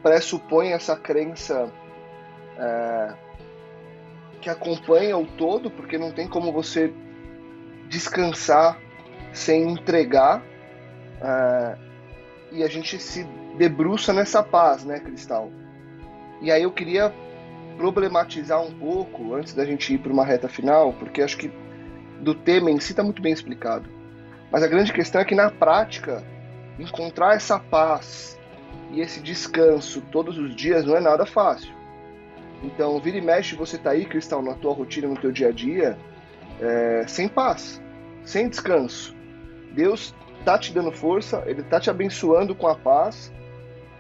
[0.03, 1.71] pressupõe essa crença
[2.57, 3.15] é,
[4.41, 6.93] que acompanha o todo, porque não tem como você
[7.89, 8.79] descansar
[9.33, 10.43] sem entregar.
[11.21, 11.90] É,
[12.53, 13.25] e a gente se
[13.57, 15.51] debruça nessa paz, né, Cristal?
[16.41, 17.13] E aí eu queria
[17.77, 21.51] problematizar um pouco antes da gente ir para uma reta final, porque acho que
[22.21, 23.89] do tema em si está muito bem explicado.
[24.51, 26.25] Mas a grande questão é que na prática
[26.79, 28.39] encontrar essa paz
[28.91, 31.73] e esse descanso todos os dias não é nada fácil.
[32.63, 35.53] Então, vira e mexe, você tá aí, Cristal, na tua rotina, no teu dia a
[35.53, 35.97] dia,
[36.61, 37.81] é, sem paz,
[38.25, 39.15] sem descanso.
[39.73, 43.33] Deus tá te dando força, ele tá te abençoando com a paz,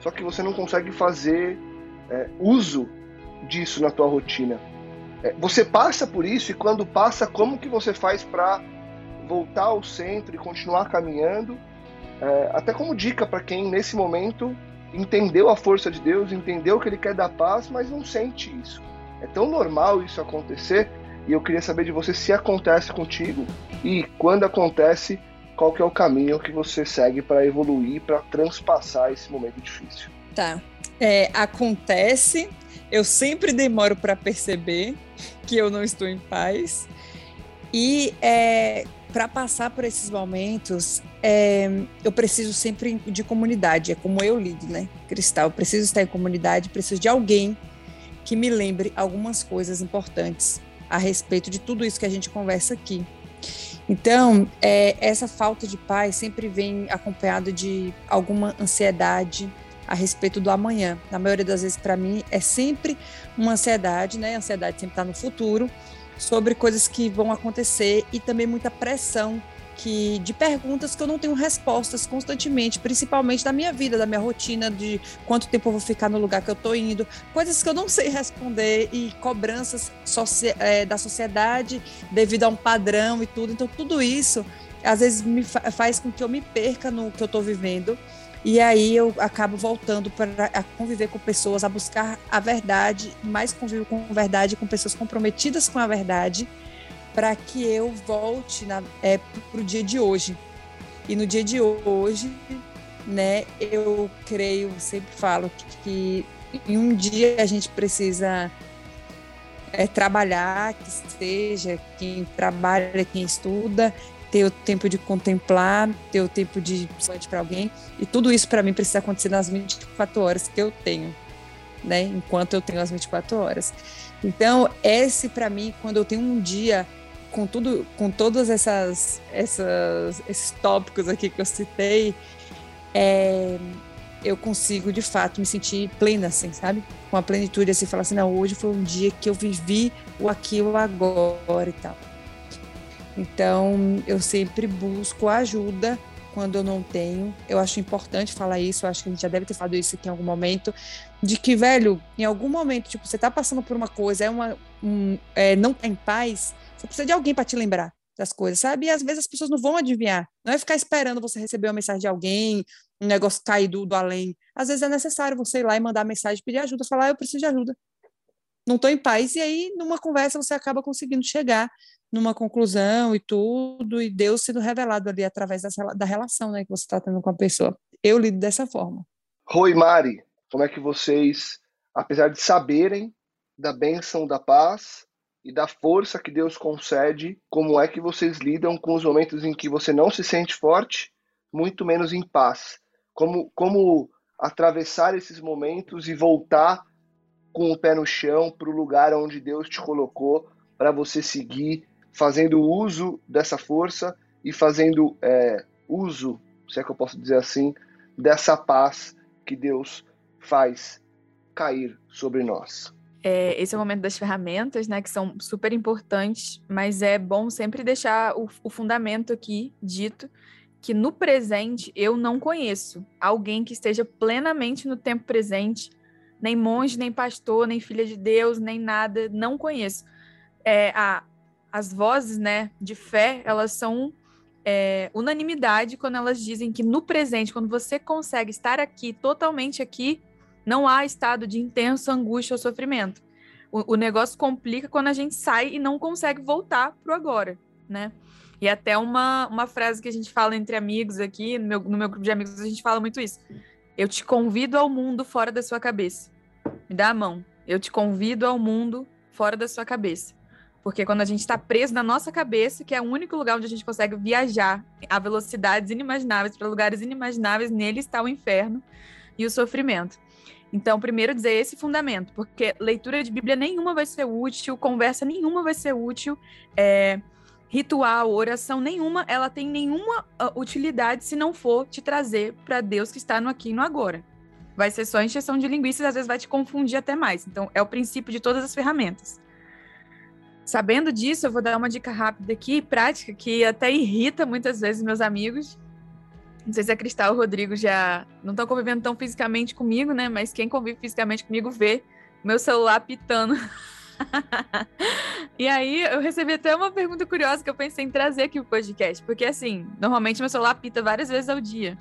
[0.00, 1.59] só que você não consegue fazer
[2.09, 2.88] é, uso
[3.48, 4.59] disso na tua rotina.
[5.22, 8.61] É, você passa por isso e quando passa, como que você faz para
[9.29, 11.57] voltar ao centro e continuar caminhando?
[12.20, 14.57] É, até como dica para quem nesse momento
[14.92, 18.83] entendeu a força de Deus, entendeu que Ele quer dar paz, mas não sente isso.
[19.22, 20.88] É tão normal isso acontecer
[21.29, 23.46] e eu queria saber de você se acontece contigo
[23.85, 25.20] e quando acontece
[25.61, 30.09] qual que é o caminho que você segue para evoluir, para transpassar esse momento difícil.
[30.35, 30.59] Tá.
[30.99, 32.49] É, acontece,
[32.90, 34.96] eu sempre demoro para perceber
[35.46, 36.88] que eu não estou em paz.
[37.75, 41.70] E é, para passar por esses momentos, é,
[42.03, 43.92] eu preciso sempre de comunidade.
[43.92, 45.49] É como eu lido, né, Cristal?
[45.49, 47.55] Eu preciso estar em comunidade, preciso de alguém
[48.25, 52.73] que me lembre algumas coisas importantes a respeito de tudo isso que a gente conversa
[52.73, 53.05] aqui.
[53.90, 59.53] Então, é, essa falta de paz sempre vem acompanhado de alguma ansiedade
[59.85, 60.96] a respeito do amanhã.
[61.11, 62.96] Na maioria das vezes, para mim, é sempre
[63.37, 64.37] uma ansiedade, né?
[64.37, 65.68] A ansiedade sempre está no futuro,
[66.16, 69.42] sobre coisas que vão acontecer e também muita pressão
[69.83, 74.21] que de perguntas que eu não tenho respostas constantemente, principalmente da minha vida, da minha
[74.21, 77.69] rotina, de quanto tempo eu vou ficar no lugar que eu estou indo, coisas que
[77.69, 79.90] eu não sei responder e cobranças
[80.59, 83.53] é, da sociedade devido a um padrão e tudo.
[83.53, 84.45] Então, tudo isso
[84.85, 87.99] às vezes me fa faz com que eu me perca no que eu estou vivendo.
[88.45, 93.85] E aí eu acabo voltando para conviver com pessoas, a buscar a verdade, mais convivo
[93.85, 96.49] com verdade, com pessoas comprometidas com a verdade,
[97.20, 98.66] para que eu volte
[99.02, 99.18] é,
[99.52, 100.35] para o dia de hoje.
[101.06, 102.35] E no dia de hoje,
[103.06, 106.26] né, eu creio, sempre falo que, que
[106.66, 108.50] em um dia a gente precisa
[109.70, 113.94] é, trabalhar, que seja quem trabalha, quem estuda,
[114.30, 116.88] ter o tempo de contemplar, ter o tempo de
[117.28, 121.14] para alguém, e tudo isso para mim precisa acontecer nas 24 horas que eu tenho,
[121.85, 122.00] né?
[122.00, 123.74] Enquanto eu tenho as 24 horas.
[124.24, 126.87] Então, esse para mim, quando eu tenho um dia
[127.31, 132.14] com tudo, com todos essas, essas, esses tópicos aqui que eu citei,
[132.95, 133.59] é,
[134.25, 136.83] eu consigo de fato me sentir plena, assim, sabe?
[137.11, 140.29] Com a plenitude, assim, falar assim, não, hoje foi um dia que eu vivi o
[140.29, 141.97] aqui, o agora e tal.
[143.16, 145.99] Então, eu sempre busco ajuda
[146.33, 147.35] quando eu não tenho.
[147.49, 149.97] Eu acho importante falar isso, eu acho que a gente já deve ter falado isso
[149.97, 150.73] aqui em algum momento,
[151.23, 154.57] de que, velho, em algum momento, tipo, você tá passando por uma coisa, é uma,
[154.83, 158.59] um, é, não tá em paz, você precisa de alguém para te lembrar das coisas,
[158.59, 158.87] sabe?
[158.87, 160.27] E às vezes as pessoas não vão adivinhar.
[160.45, 162.64] Não é ficar esperando você receber uma mensagem de alguém,
[163.01, 164.37] um negócio cair do, do além.
[164.55, 167.16] Às vezes é necessário você ir lá e mandar mensagem, pedir ajuda, falar, ah, eu
[167.16, 167.77] preciso de ajuda.
[168.66, 169.37] Não estou em paz.
[169.37, 171.71] E aí, numa conversa, você acaba conseguindo chegar
[172.12, 176.71] numa conclusão e tudo, e Deus sendo revelado ali através dessa, da relação né, que
[176.71, 177.79] você está tendo com a pessoa.
[178.03, 179.07] Eu lido dessa forma.
[179.47, 181.59] Roi Mari, como é que vocês,
[181.95, 183.14] apesar de saberem
[183.57, 185.07] da bênção da paz,
[185.44, 189.55] e da força que Deus concede, como é que vocês lidam com os momentos em
[189.55, 191.12] que você não se sente forte,
[191.53, 192.79] muito menos em paz.
[193.14, 196.83] Como, como atravessar esses momentos e voltar
[197.53, 200.48] com o pé no chão para o lugar onde Deus te colocou
[200.79, 206.94] para você seguir fazendo uso dessa força e fazendo é, uso, se é que eu
[206.94, 207.74] posso dizer assim,
[208.16, 210.05] dessa paz que Deus
[210.38, 211.03] faz
[211.55, 212.94] cair sobre nós.
[213.22, 217.50] É, esse é o momento das ferramentas, né, que são super importantes, mas é bom
[217.50, 220.28] sempre deixar o, o fundamento aqui dito
[220.80, 225.90] que no presente eu não conheço alguém que esteja plenamente no tempo presente,
[226.40, 230.04] nem monge, nem pastor, nem filha de Deus, nem nada, não conheço.
[230.64, 231.22] É, a,
[231.70, 234.12] as vozes, né, de fé, elas são
[234.64, 240.22] é, unanimidade quando elas dizem que no presente, quando você consegue estar aqui, totalmente aqui,
[240.64, 243.23] não há estado de intensa angústia ou sofrimento.
[243.73, 248.12] O, o negócio complica quando a gente sai e não consegue voltar pro agora, né?
[248.61, 251.96] E até uma, uma frase que a gente fala entre amigos aqui, no meu, no
[251.96, 253.40] meu grupo de amigos, a gente fala muito isso.
[253.96, 256.31] Eu te convido ao mundo fora da sua cabeça.
[256.88, 257.44] Me dá a mão.
[257.66, 260.35] Eu te convido ao mundo fora da sua cabeça.
[260.83, 263.66] Porque quando a gente está preso na nossa cabeça, que é o único lugar onde
[263.66, 268.83] a gente consegue viajar a velocidades inimagináveis para lugares inimagináveis, nele está o inferno
[269.38, 270.18] e o sofrimento.
[270.72, 275.62] Então, primeiro dizer esse fundamento, porque leitura de Bíblia nenhuma vai ser útil, conversa nenhuma
[275.62, 276.38] vai ser útil,
[276.76, 277.20] é,
[277.68, 283.11] ritual, oração nenhuma, ela tem nenhuma uh, utilidade se não for te trazer para Deus
[283.12, 284.24] que está no aqui e no agora.
[284.76, 287.46] Vai ser só encheção de linguiças, às vezes vai te confundir até mais.
[287.46, 289.40] Então, é o princípio de todas as ferramentas.
[290.64, 295.02] Sabendo disso, eu vou dar uma dica rápida aqui, prática, que até irrita muitas vezes
[295.02, 295.78] meus amigos,
[296.66, 300.12] não sei se a Cristal e o Rodrigo já não estão convivendo tão fisicamente comigo,
[300.12, 300.29] né?
[300.29, 302.03] Mas quem convive fisicamente comigo vê
[302.44, 303.55] meu celular pitando.
[305.59, 308.64] e aí eu recebi até uma pergunta curiosa que eu pensei em trazer aqui o
[308.64, 311.99] podcast, porque assim, normalmente meu celular pita várias vezes ao dia.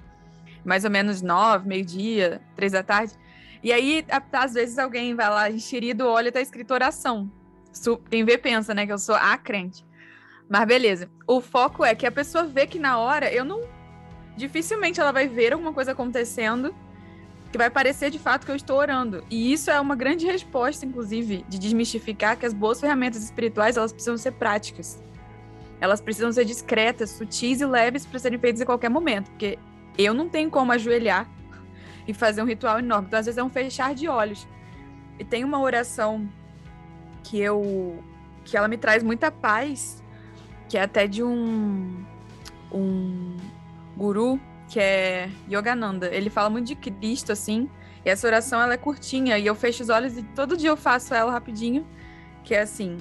[0.66, 3.14] Mais ou menos nove, meio-dia, três da tarde.
[3.62, 7.30] E aí, às vezes, alguém vai lá enxerido, olha, tá escrito oração.
[8.10, 9.86] Quem vê pensa, né, que eu sou a crente.
[10.50, 11.10] Mas beleza.
[11.28, 13.62] O foco é que a pessoa vê que na hora eu não
[14.40, 16.74] dificilmente ela vai ver alguma coisa acontecendo
[17.52, 19.24] que vai parecer de fato que eu estou orando.
[19.30, 23.92] E isso é uma grande resposta, inclusive, de desmistificar que as boas ferramentas espirituais elas
[23.92, 25.02] precisam ser práticas.
[25.82, 29.58] Elas precisam ser discretas, sutis e leves para serem feitas em qualquer momento, porque
[29.98, 31.28] eu não tenho como ajoelhar
[32.08, 33.08] e fazer um ritual enorme.
[33.08, 34.48] Então, às vezes é um fechar de olhos.
[35.18, 36.30] E tem uma oração
[37.24, 38.02] que eu
[38.46, 40.04] que ela me traz muita paz,
[40.68, 42.06] que é até de um
[42.72, 43.36] um
[44.00, 46.08] guru, que é Yogananda.
[46.08, 47.70] Ele fala muito de Cristo, assim.
[48.06, 49.38] E essa oração, ela é curtinha.
[49.38, 51.86] E eu fecho os olhos e todo dia eu faço ela rapidinho.
[52.44, 52.98] Que é assim: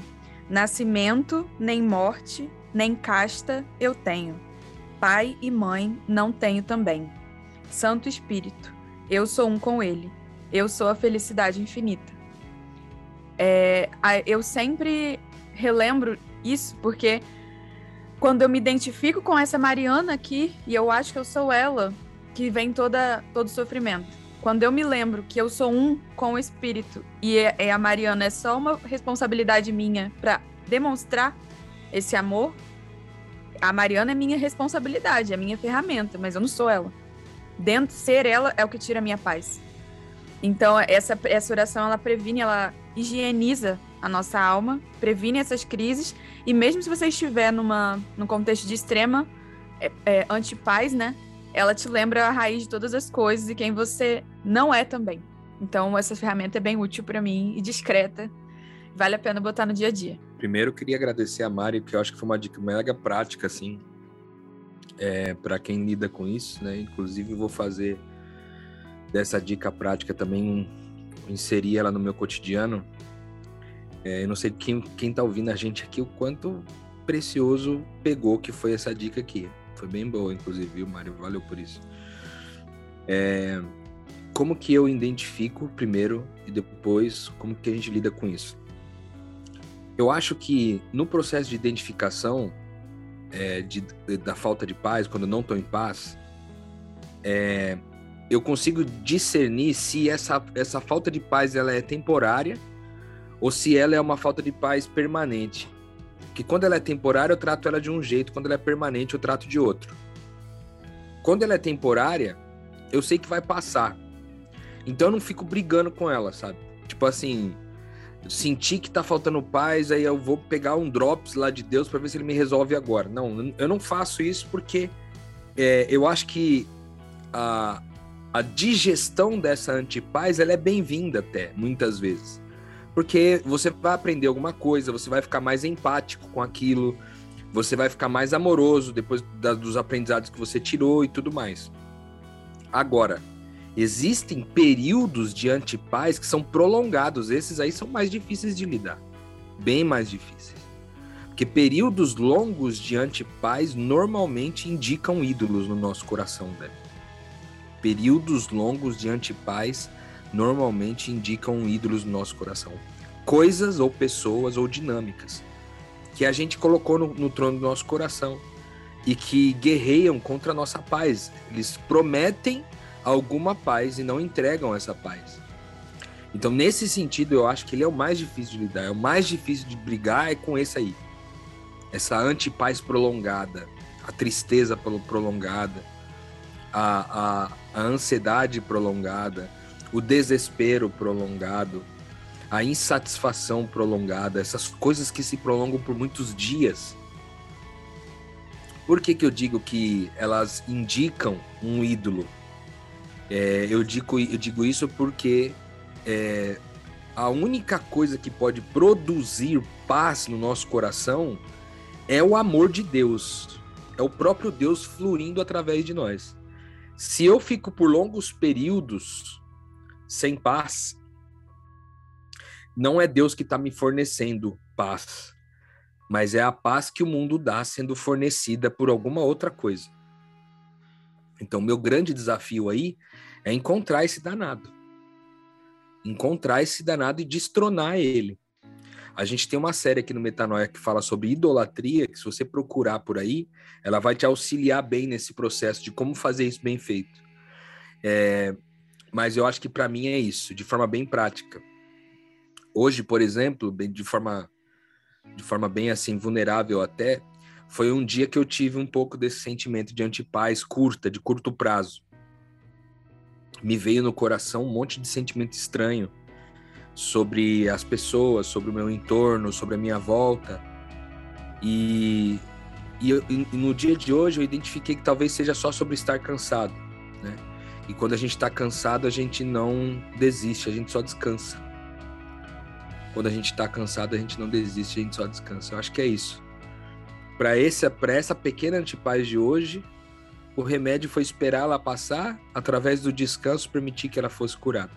[0.50, 4.38] Nascimento, nem morte, nem casta eu tenho.
[4.98, 7.08] Pai e mãe não tenho também.
[7.70, 8.74] Santo Espírito,
[9.08, 10.10] eu sou um com ele.
[10.52, 12.12] Eu sou a felicidade infinita.
[13.38, 13.88] É,
[14.26, 15.20] eu sempre
[15.52, 17.20] relembro isso porque
[18.20, 21.92] quando eu me identifico com essa Mariana aqui, e eu acho que eu sou ela,
[22.34, 24.06] que vem toda, todo sofrimento.
[24.40, 27.78] Quando eu me lembro que eu sou um com o espírito e é, é a
[27.78, 31.36] Mariana é só uma responsabilidade minha para demonstrar
[31.92, 32.54] esse amor,
[33.60, 36.92] a Mariana é minha responsabilidade, é minha ferramenta, mas eu não sou ela.
[37.58, 39.60] Dentro ser ela é o que tira a minha paz.
[40.40, 46.14] Então essa essa oração ela previne, ela higieniza a nossa alma, previne essas crises
[46.48, 49.28] e mesmo se você estiver numa, num contexto de extrema
[49.78, 51.14] é, é, antipaz, né?
[51.52, 55.22] Ela te lembra a raiz de todas as coisas e quem você não é também.
[55.60, 58.30] Então, essa ferramenta é bem útil para mim e discreta.
[58.96, 60.18] Vale a pena botar no dia a dia.
[60.38, 63.78] Primeiro, queria agradecer a Mari, porque eu acho que foi uma dica mega prática, assim,
[64.96, 66.80] é, para quem lida com isso, né?
[66.80, 67.98] Inclusive, vou fazer
[69.12, 70.66] dessa dica prática também,
[71.28, 72.82] inserir ela no meu cotidiano,
[74.04, 76.62] é, eu não sei quem, quem tá ouvindo a gente aqui, o quanto
[77.06, 79.48] precioso pegou que foi essa dica aqui.
[79.74, 81.14] Foi bem boa, inclusive, viu, Mário?
[81.14, 81.80] Valeu por isso.
[83.06, 83.62] É,
[84.34, 88.56] como que eu identifico primeiro e depois como que a gente lida com isso?
[89.96, 92.52] Eu acho que no processo de identificação
[93.32, 93.80] é, de,
[94.22, 96.16] da falta de paz, quando eu não estou em paz,
[97.24, 97.78] é,
[98.30, 102.56] eu consigo discernir se essa, essa falta de paz ela é temporária
[103.40, 105.68] ou se ela é uma falta de paz permanente.
[106.34, 109.14] Que quando ela é temporária, eu trato ela de um jeito, quando ela é permanente,
[109.14, 109.94] eu trato de outro.
[111.22, 112.36] Quando ela é temporária,
[112.92, 113.96] eu sei que vai passar.
[114.86, 116.58] Então eu não fico brigando com ela, sabe?
[116.86, 117.54] Tipo assim,
[118.28, 121.98] sentir que tá faltando paz, aí eu vou pegar um drops lá de Deus para
[121.98, 123.08] ver se ele me resolve agora.
[123.08, 124.88] Não, eu não faço isso porque
[125.56, 126.66] é, eu acho que
[127.32, 127.82] a,
[128.32, 132.40] a digestão dessa antipaz ela é bem-vinda até, muitas vezes.
[132.98, 136.98] Porque você vai aprender alguma coisa, você vai ficar mais empático com aquilo,
[137.52, 141.70] você vai ficar mais amoroso depois da, dos aprendizados que você tirou e tudo mais.
[142.72, 143.22] Agora,
[143.76, 148.98] Existem períodos de antipaz que são prolongados, esses aí são mais difíceis de lidar,
[149.60, 150.58] bem mais difíceis.
[151.28, 156.72] Porque períodos longos de antipaz normalmente indicam ídolos no nosso coração, velho.
[157.80, 159.88] Períodos longos de antipaz
[160.32, 162.72] normalmente indicam ídolos no nosso coração.
[163.24, 165.42] Coisas ou pessoas ou dinâmicas
[166.14, 168.40] que a gente colocou no, no trono do nosso coração
[169.06, 171.30] e que guerreiam contra a nossa paz.
[171.50, 172.64] Eles prometem
[173.04, 175.40] alguma paz e não entregam essa paz.
[176.34, 178.82] Então, nesse sentido, eu acho que ele é o mais difícil de lidar.
[178.82, 180.94] É o mais difícil de brigar é com esse aí.
[181.92, 183.68] Essa antipaz prolongada,
[184.06, 185.82] a tristeza prolongada,
[186.72, 189.48] a, a, a ansiedade prolongada,
[189.92, 191.82] o desespero prolongado,
[192.50, 196.96] a insatisfação prolongada, essas coisas que se prolongam por muitos dias.
[198.86, 202.26] Por que, que eu digo que elas indicam um ídolo?
[203.30, 205.52] É, eu, digo, eu digo isso porque
[206.06, 206.58] é,
[207.14, 211.38] a única coisa que pode produzir paz no nosso coração
[212.06, 213.60] é o amor de Deus.
[213.98, 216.34] É o próprio Deus fluindo através de nós.
[216.96, 219.37] Se eu fico por longos períodos
[220.08, 220.98] sem paz,
[222.76, 225.34] não é Deus que está me fornecendo paz,
[226.08, 229.90] mas é a paz que o mundo dá sendo fornecida por alguma outra coisa.
[231.40, 232.96] Então, meu grande desafio aí
[233.44, 234.72] é encontrar esse danado.
[236.04, 238.38] Encontrar esse danado e destronar ele.
[239.14, 242.44] A gente tem uma série aqui no Metanoia que fala sobre idolatria, que se você
[242.44, 243.48] procurar por aí,
[243.82, 247.20] ela vai te auxiliar bem nesse processo de como fazer isso bem feito.
[248.04, 248.56] É,
[249.12, 251.62] mas eu acho que para mim é isso, de forma bem prática.
[252.74, 254.48] Hoje, por exemplo, de forma
[255.36, 257.22] de forma bem assim vulnerável até,
[257.68, 261.52] foi um dia que eu tive um pouco desse sentimento de antipaz curta, de curto
[261.52, 262.02] prazo.
[263.62, 266.10] Me veio no coração um monte de sentimento estranho
[266.94, 270.60] sobre as pessoas, sobre o meu entorno, sobre a minha volta.
[271.62, 272.38] E,
[273.00, 276.87] e, e no dia de hoje eu identifiquei que talvez seja só sobre estar cansado?
[277.88, 281.58] E quando a gente está cansado, a gente não desiste, a gente só descansa.
[283.14, 285.74] Quando a gente está cansado, a gente não desiste, a gente só descansa.
[285.74, 286.42] Eu acho que é isso
[287.38, 289.84] para essa pequena antipaz de hoje,
[290.56, 294.90] o remédio foi esperar ela passar, através do descanso permitir que ela fosse curada.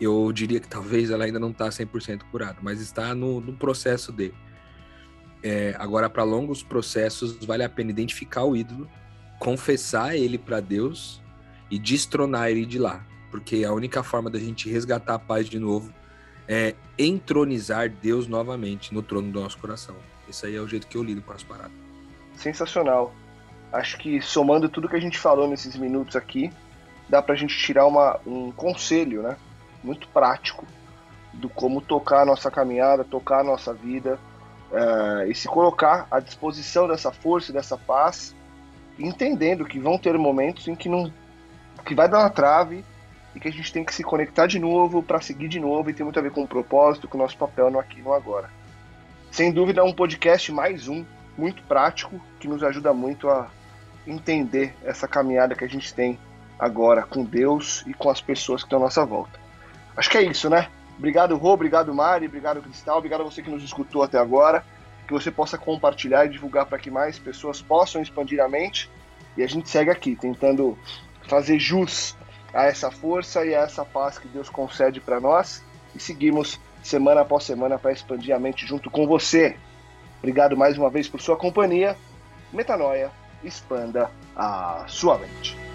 [0.00, 4.12] Eu diria que talvez ela ainda não está 100% curada, mas está no, no processo
[4.12, 4.32] de.
[5.42, 8.88] É, agora, para longos processos, vale a pena identificar o ídolo,
[9.40, 11.20] confessar ele para Deus
[11.70, 15.58] e destronar ele de lá, porque a única forma da gente resgatar a paz de
[15.58, 15.92] novo
[16.48, 19.96] é entronizar Deus novamente no trono do nosso coração.
[20.28, 21.72] Esse aí é o jeito que eu lido com as paradas.
[22.36, 23.12] Sensacional.
[23.72, 26.52] Acho que somando tudo que a gente falou nesses minutos aqui,
[27.08, 29.36] dá pra gente tirar uma, um conselho, né?
[29.82, 30.66] Muito prático
[31.32, 34.18] do como tocar a nossa caminhada, tocar a nossa vida
[34.70, 38.34] uh, e se colocar à disposição dessa força, dessa paz,
[38.98, 41.12] entendendo que vão ter momentos em que não
[41.86, 42.84] que vai dar uma trave
[43.34, 45.94] e que a gente tem que se conectar de novo para seguir de novo e
[45.94, 48.50] tem muito a ver com o propósito, com o nosso papel no aqui no agora.
[49.30, 51.04] Sem dúvida, é um podcast mais um,
[51.36, 53.48] muito prático, que nos ajuda muito a
[54.06, 56.18] entender essa caminhada que a gente tem
[56.58, 59.38] agora com Deus e com as pessoas que estão à nossa volta.
[59.96, 60.68] Acho que é isso, né?
[60.98, 64.64] Obrigado, Rô, obrigado, Mari, obrigado, Cristal, obrigado a você que nos escutou até agora.
[65.06, 68.90] Que você possa compartilhar e divulgar para que mais pessoas possam expandir a mente.
[69.36, 70.76] E a gente segue aqui, tentando
[71.26, 72.16] fazer jus
[72.52, 75.62] a essa força e a essa paz que Deus concede para nós.
[75.94, 79.56] E seguimos semana após semana para expandir a mente junto com você.
[80.18, 81.96] Obrigado mais uma vez por sua companhia.
[82.52, 83.10] Metanoia,
[83.44, 85.65] expanda a sua mente.